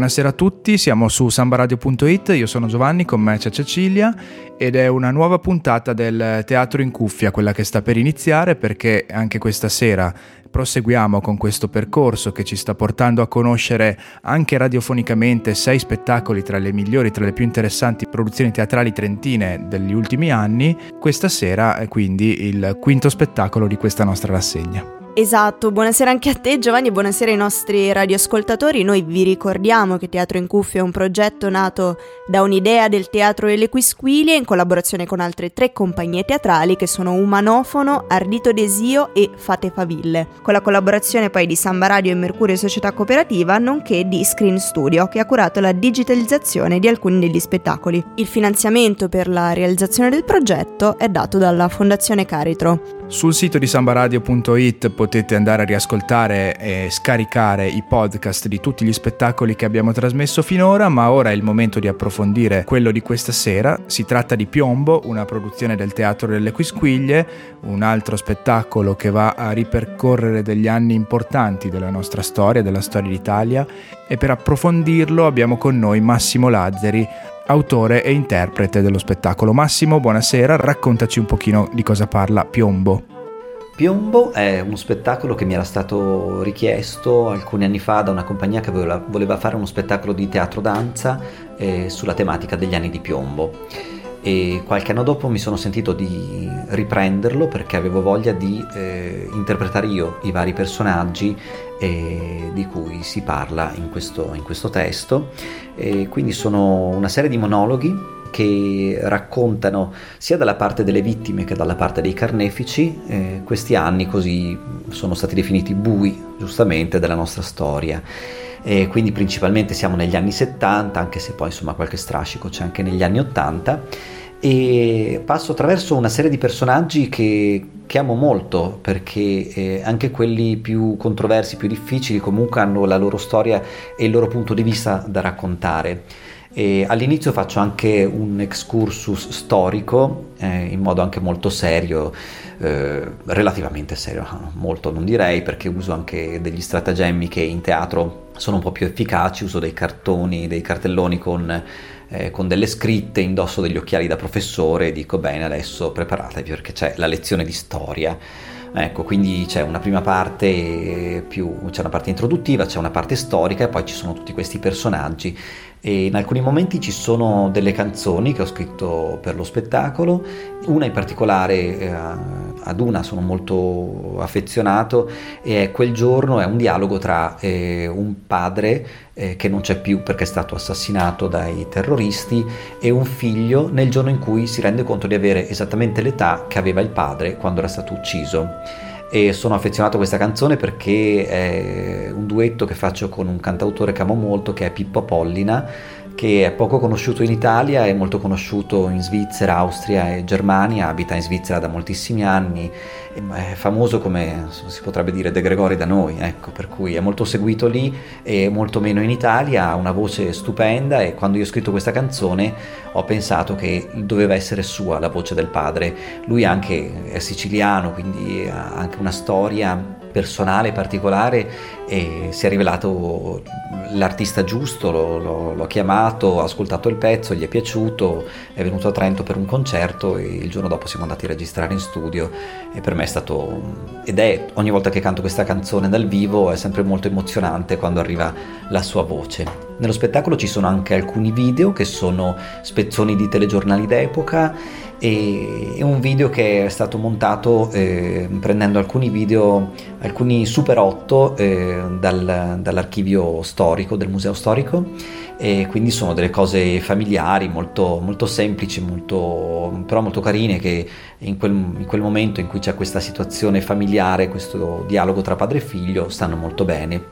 [0.00, 4.14] buonasera a tutti, siamo su sambaradio.it, io sono Giovanni, con me c'è Cecilia
[4.56, 9.04] ed è una nuova puntata del Teatro in Cuffia, quella che sta per iniziare perché
[9.10, 10.10] anche questa sera
[10.50, 16.56] proseguiamo con questo percorso che ci sta portando a conoscere anche radiofonicamente sei spettacoli tra
[16.56, 20.74] le migliori, tra le più interessanti produzioni teatrali trentine degli ultimi anni.
[20.98, 24.99] Questa sera è quindi il quinto spettacolo di questa nostra rassegna.
[25.20, 28.82] Esatto, buonasera anche a te Giovanni e buonasera ai nostri radioascoltatori.
[28.82, 33.46] Noi vi ricordiamo che Teatro in Cuffia è un progetto nato da un'idea del Teatro
[33.46, 39.28] delle Quisquilie in collaborazione con altre tre compagnie teatrali che sono Umanofono, Ardito Desio e
[39.36, 44.24] Fate Faville, con la collaborazione poi di Samba Radio e Mercurio Società Cooperativa, nonché di
[44.24, 48.02] Screen Studio che ha curato la digitalizzazione di alcuni degli spettacoli.
[48.14, 52.99] Il finanziamento per la realizzazione del progetto è dato dalla Fondazione Caritro.
[53.10, 58.92] Sul sito di sambaradio.it potete andare a riascoltare e scaricare i podcast di tutti gli
[58.92, 63.32] spettacoli che abbiamo trasmesso finora, ma ora è il momento di approfondire quello di questa
[63.32, 63.76] sera.
[63.86, 67.26] Si tratta di Piombo, una produzione del Teatro delle Quisquiglie,
[67.62, 73.10] un altro spettacolo che va a ripercorrere degli anni importanti della nostra storia, della storia
[73.10, 73.66] d'Italia
[74.06, 77.04] e per approfondirlo abbiamo con noi Massimo Lazzari,
[77.50, 79.52] autore e interprete dello spettacolo.
[79.52, 83.02] Massimo, buonasera, raccontaci un pochino di cosa parla Piombo.
[83.74, 88.60] Piombo è uno spettacolo che mi era stato richiesto alcuni anni fa da una compagnia
[88.60, 91.20] che voleva, fare uno spettacolo di teatro danza
[91.56, 93.66] eh, sulla tematica degli anni di Piombo
[94.22, 99.86] e qualche anno dopo mi sono sentito di riprenderlo perché avevo voglia di eh, interpretare
[99.86, 101.36] io i vari personaggi
[101.78, 105.30] eh, di cui si parla in questo, in questo testo.
[105.74, 111.54] E quindi sono una serie di monologhi che raccontano sia dalla parte delle vittime che
[111.54, 114.56] dalla parte dei carnefici eh, questi anni così
[114.90, 118.00] sono stati definiti bui giustamente della nostra storia
[118.62, 122.82] e quindi principalmente siamo negli anni 70, anche se poi insomma qualche strascico c'è anche
[122.82, 123.82] negli anni 80
[124.42, 130.56] e passo attraverso una serie di personaggi che, che amo molto perché eh, anche quelli
[130.56, 133.62] più controversi, più difficili comunque hanno la loro storia
[133.96, 136.04] e il loro punto di vista da raccontare.
[136.52, 142.12] E all'inizio faccio anche un excursus storico eh, in modo anche molto serio,
[142.58, 148.56] eh, relativamente serio, molto non direi perché uso anche degli stratagemmi che in teatro sono
[148.56, 151.62] un po' più efficaci, uso dei cartoni, dei cartelloni con,
[152.08, 156.72] eh, con delle scritte, indosso degli occhiali da professore e dico bene adesso preparatevi perché
[156.72, 158.18] c'è la lezione di storia.
[158.72, 163.64] Ecco, quindi c'è una prima parte più, c'è una parte introduttiva, c'è una parte storica
[163.64, 165.36] e poi ci sono tutti questi personaggi
[165.80, 170.22] e in alcuni momenti ci sono delle canzoni che ho scritto per lo spettacolo,
[170.66, 175.10] una in particolare eh, ad una sono molto affezionato
[175.42, 179.80] e è quel giorno è un dialogo tra eh, un padre eh, che non c'è
[179.80, 182.44] più perché è stato assassinato dai terroristi
[182.78, 186.58] e un figlio nel giorno in cui si rende conto di avere esattamente l'età che
[186.58, 192.10] aveva il padre quando era stato ucciso e sono affezionato a questa canzone perché è
[192.12, 195.68] un duetto che faccio con un cantautore che amo molto che è Pippo Pollina
[196.20, 201.14] che è poco conosciuto in Italia, è molto conosciuto in Svizzera, Austria e Germania, abita
[201.14, 202.70] in Svizzera da moltissimi anni,
[203.32, 207.24] è famoso come si potrebbe dire De Gregori da noi, ecco, per cui è molto
[207.24, 211.46] seguito lì e molto meno in Italia, ha una voce stupenda e quando io ho
[211.46, 212.52] scritto questa canzone
[212.92, 215.94] ho pensato che doveva essere sua la voce del padre.
[216.26, 221.48] Lui anche è siciliano, quindi ha anche una storia personale, particolare
[221.86, 223.42] e si è rivelato
[223.92, 228.88] l'artista giusto, lo, lo, l'ho chiamato, ha ascoltato il pezzo, gli è piaciuto, è venuto
[228.88, 232.30] a Trento per un concerto e il giorno dopo siamo andati a registrare in studio
[232.72, 236.50] e per me è stato ed è ogni volta che canto questa canzone dal vivo
[236.50, 238.32] è sempre molto emozionante quando arriva
[238.68, 239.68] la sua voce.
[239.78, 244.54] Nello spettacolo ci sono anche alcuni video che sono spezzoni di telegiornali d'epoca
[245.00, 251.82] e un video che è stato montato eh, prendendo alcuni video, alcuni Super 8 eh,
[251.98, 254.84] dal, dall'archivio storico del museo storico
[255.38, 260.86] e quindi sono delle cose familiari molto, molto semplici, molto, però molto carine che
[261.16, 265.58] in quel, in quel momento in cui c'è questa situazione familiare, questo dialogo tra padre
[265.58, 267.04] e figlio stanno molto bene.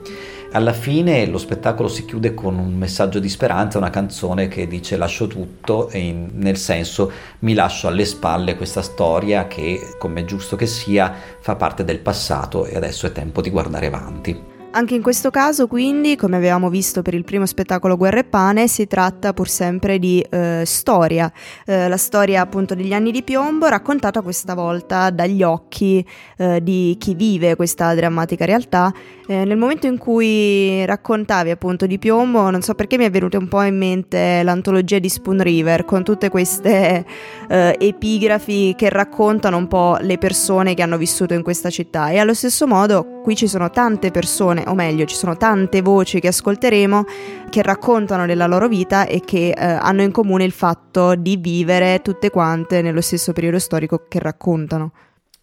[0.51, 4.97] Alla fine lo spettacolo si chiude con un messaggio di speranza, una canzone che dice
[4.97, 10.55] lascio tutto in, nel senso mi lascio alle spalle questa storia che, come è giusto
[10.55, 14.58] che sia, fa parte del passato e adesso è tempo di guardare avanti.
[14.71, 18.67] Anche in questo caso, quindi, come avevamo visto per il primo spettacolo Guerra e Pane,
[18.67, 21.31] si tratta pur sempre di eh, storia,
[21.65, 26.05] eh, la storia appunto degli anni di piombo, raccontata questa volta dagli occhi
[26.37, 28.93] eh, di chi vive questa drammatica realtà.
[29.27, 33.39] Eh, nel momento in cui raccontavi appunto di piombo, non so perché mi è venuta
[33.39, 37.05] un po' in mente l'antologia di Spoon River, con tutte queste
[37.49, 42.09] eh, epigrafi che raccontano un po' le persone che hanno vissuto in questa città.
[42.09, 45.81] E allo stesso modo, qui ci sono tante persone persone, o meglio, ci sono tante
[45.81, 47.05] voci che ascolteremo
[47.49, 52.01] che raccontano della loro vita e che eh, hanno in comune il fatto di vivere
[52.03, 54.91] tutte quante nello stesso periodo storico che raccontano.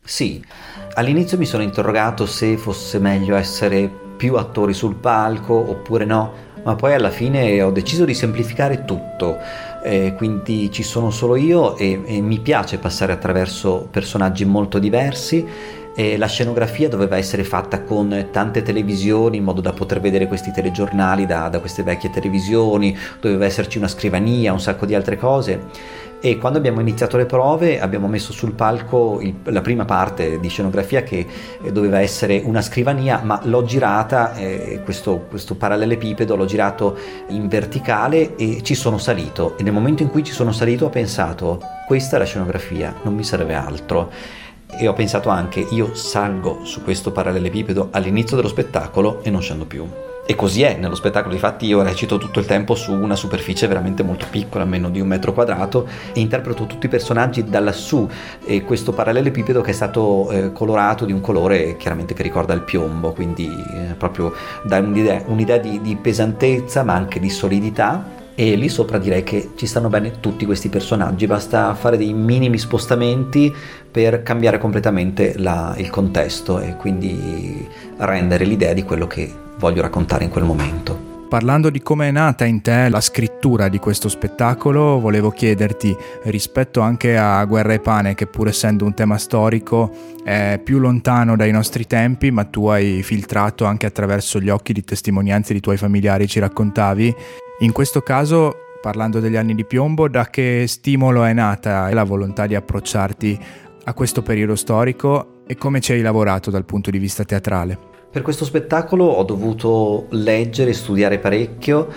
[0.05, 0.43] Sì,
[0.95, 6.33] all'inizio mi sono interrogato se fosse meglio essere più attori sul palco oppure no,
[6.63, 9.37] ma poi alla fine ho deciso di semplificare tutto,
[9.83, 15.45] eh, quindi ci sono solo io e, e mi piace passare attraverso personaggi molto diversi
[15.97, 20.53] e la scenografia doveva essere fatta con tante televisioni in modo da poter vedere questi
[20.53, 26.05] telegiornali da, da queste vecchie televisioni, doveva esserci una scrivania, un sacco di altre cose.
[26.21, 30.49] E quando abbiamo iniziato le prove abbiamo messo sul palco il, la prima parte di
[30.49, 31.27] scenografia che
[31.71, 36.97] doveva essere una scrivania ma l'ho girata, eh, questo, questo parallelepipedo l'ho girato
[37.29, 39.57] in verticale e ci sono salito.
[39.57, 43.15] E nel momento in cui ci sono salito ho pensato questa è la scenografia, non
[43.15, 44.11] mi serve altro
[44.71, 49.65] e ho pensato anche io salgo su questo parallelepipedo all'inizio dello spettacolo e non scendo
[49.65, 49.87] più.
[50.29, 54.03] E così è nello spettacolo, infatti io recito tutto il tempo su una superficie veramente
[54.03, 58.09] molto piccola, meno di un metro quadrato, e interpreto tutti i personaggi da lassù,
[58.45, 62.63] e questo parallelepipedo che è stato eh, colorato di un colore chiaramente che ricorda il
[62.63, 64.33] piombo, quindi eh, proprio
[64.65, 69.53] dà un'idea, un'idea di, di pesantezza ma anche di solidità e lì sopra direi che
[69.57, 73.53] ci stanno bene tutti questi personaggi, basta fare dei minimi spostamenti
[73.91, 77.67] per cambiare completamente la, il contesto e quindi
[77.97, 81.15] rendere l'idea di quello che voglio raccontare in quel momento.
[81.31, 86.81] Parlando di come è nata in te la scrittura di questo spettacolo, volevo chiederti, rispetto
[86.81, 89.91] anche a Guerra e Pane, che pur essendo un tema storico
[90.23, 94.85] è più lontano dai nostri tempi, ma tu hai filtrato anche attraverso gli occhi di
[94.85, 97.15] testimonianze di tuoi familiari, ci raccontavi,
[97.61, 102.47] in questo caso, parlando degli anni di piombo, da che stimolo è nata la volontà
[102.47, 103.39] di approcciarti
[103.85, 107.79] a questo periodo storico e come ci hai lavorato dal punto di vista teatrale?
[108.11, 111.89] Per questo spettacolo ho dovuto leggere e studiare parecchio.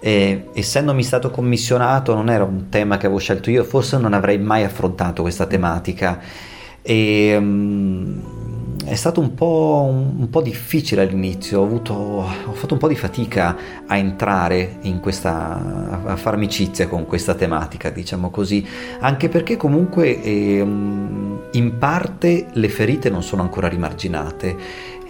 [0.00, 4.38] E, essendomi stato commissionato, non era un tema che avevo scelto io, forse non avrei
[4.38, 6.20] mai affrontato questa tematica.
[6.80, 8.41] E, um,
[8.84, 12.96] è stato un po', un, po', difficile all'inizio, ho, avuto, ho, fatto un po' di
[12.96, 13.56] fatica
[13.86, 18.66] a entrare in questa, a fare amicizia con questa tematica, diciamo così,
[19.00, 24.56] anche perché comunque eh, in parte le ferite non sono ancora rimarginate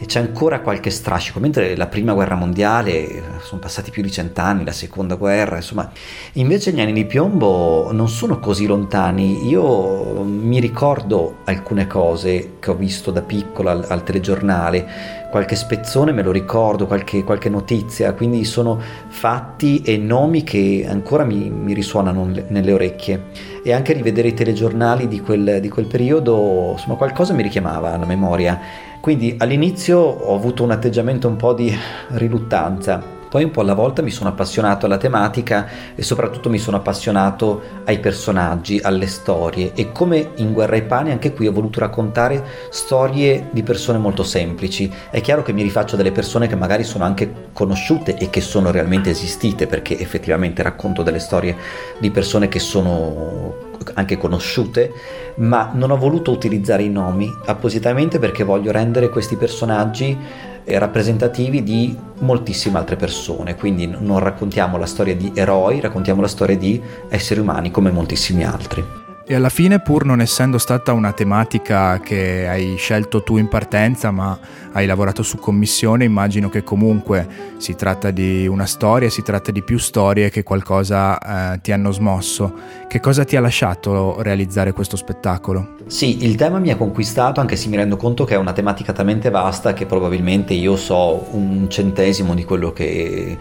[0.02, 4.64] e c'è ancora qualche strascico, mentre la prima guerra mondiale sono passati più di cent'anni,
[4.64, 5.88] la seconda guerra, insomma,
[6.32, 9.46] invece gli anni di piombo non sono così lontani.
[9.46, 16.10] Io mi ricordo alcune cose che ho visto da piccola al, al telegiornale, qualche spezzone
[16.10, 21.74] me lo ricordo, qualche, qualche, notizia, quindi sono fatti e nomi che ancora mi, mi
[21.74, 23.50] risuonano nelle orecchie.
[23.62, 28.04] E anche rivedere i telegiornali di quel, di quel periodo, insomma, qualcosa mi richiamava alla
[28.04, 31.76] memoria quindi all'inizio ho avuto un atteggiamento un po' di
[32.10, 33.02] riluttanza,
[33.32, 37.62] poi un po' alla volta mi sono appassionato alla tematica e soprattutto mi sono appassionato
[37.86, 42.44] ai personaggi, alle storie e come in Guerra ai Pani anche qui ho voluto raccontare
[42.68, 44.92] storie di persone molto semplici.
[45.08, 48.70] È chiaro che mi rifaccio delle persone che magari sono anche conosciute e che sono
[48.70, 51.56] realmente esistite perché effettivamente racconto delle storie
[52.00, 54.92] di persone che sono anche conosciute,
[55.36, 61.96] ma non ho voluto utilizzare i nomi appositamente perché voglio rendere questi personaggi rappresentativi di
[62.20, 67.40] moltissime altre persone, quindi non raccontiamo la storia di eroi, raccontiamo la storia di esseri
[67.40, 69.01] umani come moltissimi altri.
[69.24, 74.10] E alla fine, pur non essendo stata una tematica che hai scelto tu in partenza,
[74.10, 74.36] ma
[74.72, 77.26] hai lavorato su commissione, immagino che comunque
[77.56, 81.92] si tratta di una storia, si tratta di più storie che qualcosa eh, ti hanno
[81.92, 82.52] smosso.
[82.88, 85.76] Che cosa ti ha lasciato realizzare questo spettacolo?
[85.86, 88.92] Sì, il tema mi ha conquistato, anche se mi rendo conto che è una tematica
[88.92, 93.38] talmente vasta che probabilmente io so un centesimo di quello che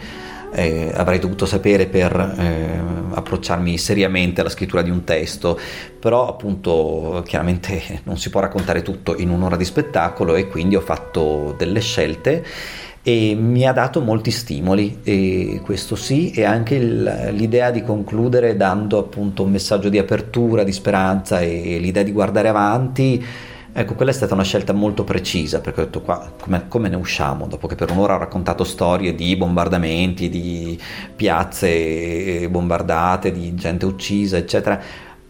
[0.53, 2.79] eh, avrei dovuto sapere per eh,
[3.13, 5.59] approcciarmi seriamente alla scrittura di un testo,
[5.99, 10.81] però appunto chiaramente non si può raccontare tutto in un'ora di spettacolo e quindi ho
[10.81, 12.43] fatto delle scelte
[13.03, 18.55] e mi ha dato molti stimoli e questo sì e anche il, l'idea di concludere
[18.55, 23.25] dando appunto un messaggio di apertura, di speranza e l'idea di guardare avanti
[23.73, 26.97] Ecco, quella è stata una scelta molto precisa perché ho detto qua come, come, ne
[26.97, 30.77] usciamo dopo che per un'ora ho raccontato storie di bombardamenti, di
[31.15, 34.79] piazze bombardate, di gente uccisa, eccetera.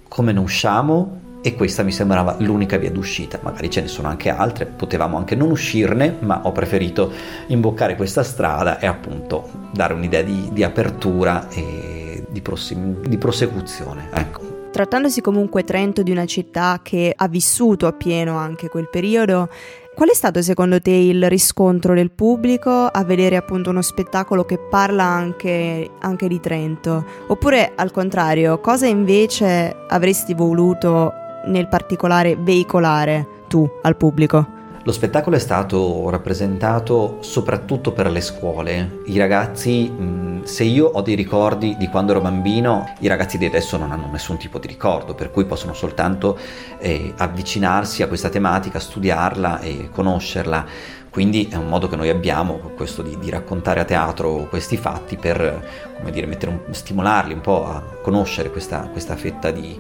[0.08, 1.20] Come ne usciamo?
[1.44, 3.40] E questa mi sembrava l'unica via d'uscita.
[3.44, 7.12] Magari ce ne sono anche altre, potevamo anche non uscirne, ma ho preferito
[7.48, 14.10] imboccare questa strada e appunto dare un'idea di, di apertura e di, prossim- di prosecuzione.
[14.14, 14.41] Ecco.
[14.82, 19.48] Trattandosi comunque Trento di una città che ha vissuto appieno anche quel periodo,
[19.94, 24.58] Qual è stato secondo te il riscontro del pubblico a vedere appunto uno spettacolo che
[24.58, 27.06] parla anche, anche, di Trento?
[27.28, 31.14] Oppure al contrario, cosa invece avresti voluto
[31.46, 34.61] nel particolare veicolare tu al pubblico?
[34.84, 39.02] Lo spettacolo è stato rappresentato soprattutto per le scuole.
[39.06, 39.94] I ragazzi,
[40.42, 44.10] se io ho dei ricordi di quando ero bambino, i ragazzi di adesso non hanno
[44.12, 46.36] nessun tipo di ricordo, per cui possono soltanto
[46.80, 50.66] eh, avvicinarsi a questa tematica, studiarla e conoscerla.
[51.12, 55.16] Quindi è un modo che noi abbiamo, questo di, di raccontare a teatro questi fatti
[55.16, 55.64] per
[56.10, 59.78] dire, un, stimolarli un po' a conoscere questa, questa fetta di,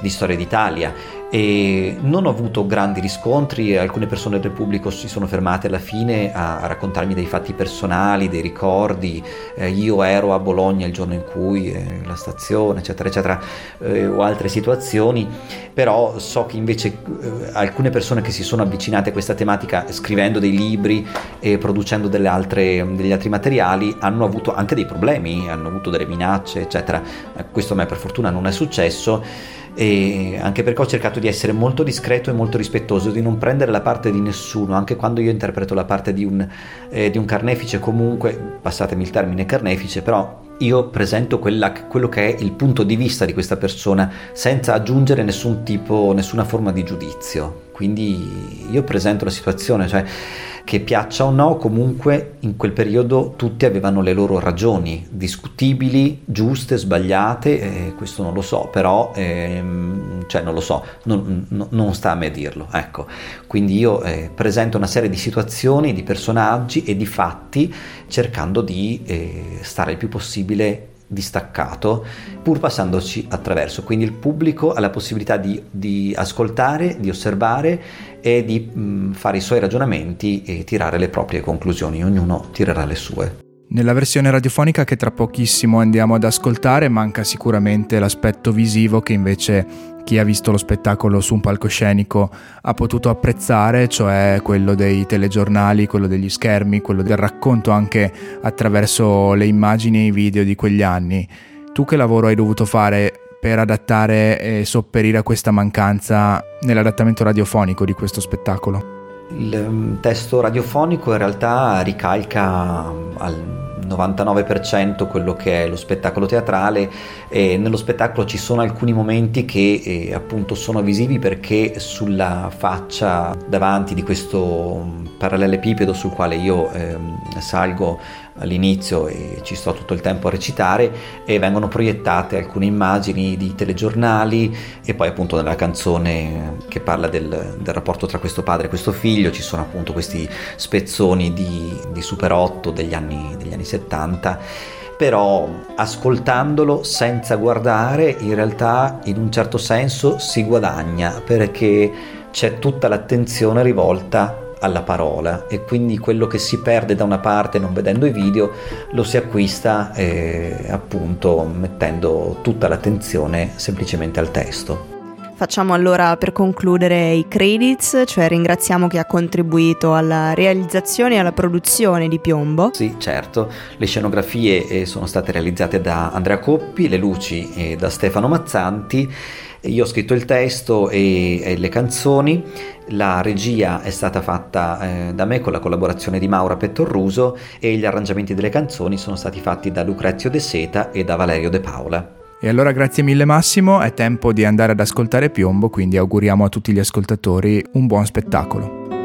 [0.00, 1.16] di storia d'Italia.
[1.28, 6.32] E non ho avuto grandi riscontri, alcune persone del pubblico si sono fermate alla fine
[6.32, 9.22] a, a raccontarmi dei fatti personali, dei ricordi,
[9.56, 13.40] eh, io ero a Bologna il giorno in cui eh, la stazione eccetera eccetera
[13.80, 15.28] eh, o altre situazioni,
[15.74, 20.38] però so che invece eh, alcune persone che si sono avvicinate a questa tematica scrivendo
[20.38, 21.04] dei libri
[21.40, 26.60] e producendo altre, degli altri materiali hanno avuto anche dei problemi, hanno avuto delle minacce
[26.60, 27.02] eccetera,
[27.36, 31.28] eh, questo a me per fortuna non è successo e anche perché ho cercato di
[31.28, 35.20] essere molto discreto e molto rispettoso, di non prendere la parte di nessuno, anche quando
[35.20, 36.48] io interpreto la parte di un,
[36.88, 42.34] eh, di un carnefice comunque, passatemi il termine carnefice, però io presento quella, quello che
[42.34, 46.82] è il punto di vista di questa persona senza aggiungere nessun tipo, nessuna forma di
[46.82, 47.65] giudizio.
[47.76, 50.02] Quindi io presento la situazione, cioè
[50.64, 56.78] che piaccia o no, comunque in quel periodo tutti avevano le loro ragioni, discutibili, giuste,
[56.78, 62.12] sbagliate, eh, questo non lo so, però ehm, cioè non lo so, non, non, sta
[62.12, 63.06] a me dirlo, ecco.
[63.46, 67.72] Quindi io eh, presento una serie di situazioni, di personaggi e di fatti
[68.08, 72.04] cercando di eh, stare il più possibile distaccato
[72.42, 73.82] pur passandoci attraverso.
[73.82, 77.80] Quindi il pubblico ha la possibilità di, di ascoltare di osservare
[78.20, 82.04] e di mh, fare i suoi ragionamenti e tirare le proprie conclusioni.
[82.04, 83.44] Ognuno tirerà le sue.
[83.68, 89.94] Nella versione radiofonica che tra pochissimo andiamo ad ascoltare manca sicuramente l'aspetto visivo che invece
[90.06, 92.30] chi ha visto lo spettacolo su un palcoscenico
[92.62, 99.32] ha potuto apprezzare, cioè quello dei telegiornali, quello degli schermi, quello del racconto anche attraverso
[99.32, 101.26] le immagini e i video di quegli anni.
[101.72, 107.84] Tu che lavoro hai dovuto fare per adattare e sopperire a questa mancanza nell'adattamento radiofonico
[107.84, 109.26] di questo spettacolo?
[109.36, 116.90] Il mm, testo radiofonico in realtà ricalca al 99% quello che è lo spettacolo teatrale.
[117.28, 123.36] E nello spettacolo ci sono alcuni momenti che eh, appunto sono visivi perché sulla faccia
[123.46, 126.96] davanti di questo mm, parallelepipedo sul quale io eh,
[127.38, 127.98] salgo
[128.38, 130.92] all'inizio e ci sto tutto il tempo a recitare
[131.24, 137.56] e vengono proiettate alcune immagini di telegiornali e poi appunto nella canzone che parla del,
[137.58, 142.02] del rapporto tra questo padre e questo figlio ci sono appunto questi spezzoni di, di
[142.02, 143.75] Super 8 degli anni, degli anni 70
[144.96, 151.92] però ascoltandolo senza guardare in realtà in un certo senso si guadagna perché
[152.30, 157.58] c'è tutta l'attenzione rivolta alla parola e quindi quello che si perde da una parte
[157.58, 158.52] non vedendo i video
[158.92, 164.95] lo si acquista eh, appunto mettendo tutta l'attenzione semplicemente al testo.
[165.36, 171.32] Facciamo allora per concludere i credits, cioè ringraziamo chi ha contribuito alla realizzazione e alla
[171.32, 172.70] produzione di Piombo.
[172.72, 177.90] Sì, certo, le scenografie eh, sono state realizzate da Andrea Coppi, le luci eh, da
[177.90, 179.12] Stefano Mazzanti
[179.66, 182.42] io ho scritto il testo e, le canzoni,
[182.90, 187.76] la regia è stata fatta eh, da me con la collaborazione di Maura Pettorruso e
[187.76, 191.60] gli arrangiamenti delle canzoni sono stati fatti da Lucrezio De Seta e da Valerio De
[191.60, 192.15] Paola.
[192.38, 196.48] E allora grazie mille Massimo, è tempo di andare ad ascoltare Piombo, quindi auguriamo a
[196.48, 198.95] tutti gli ascoltatori un buon spettacolo.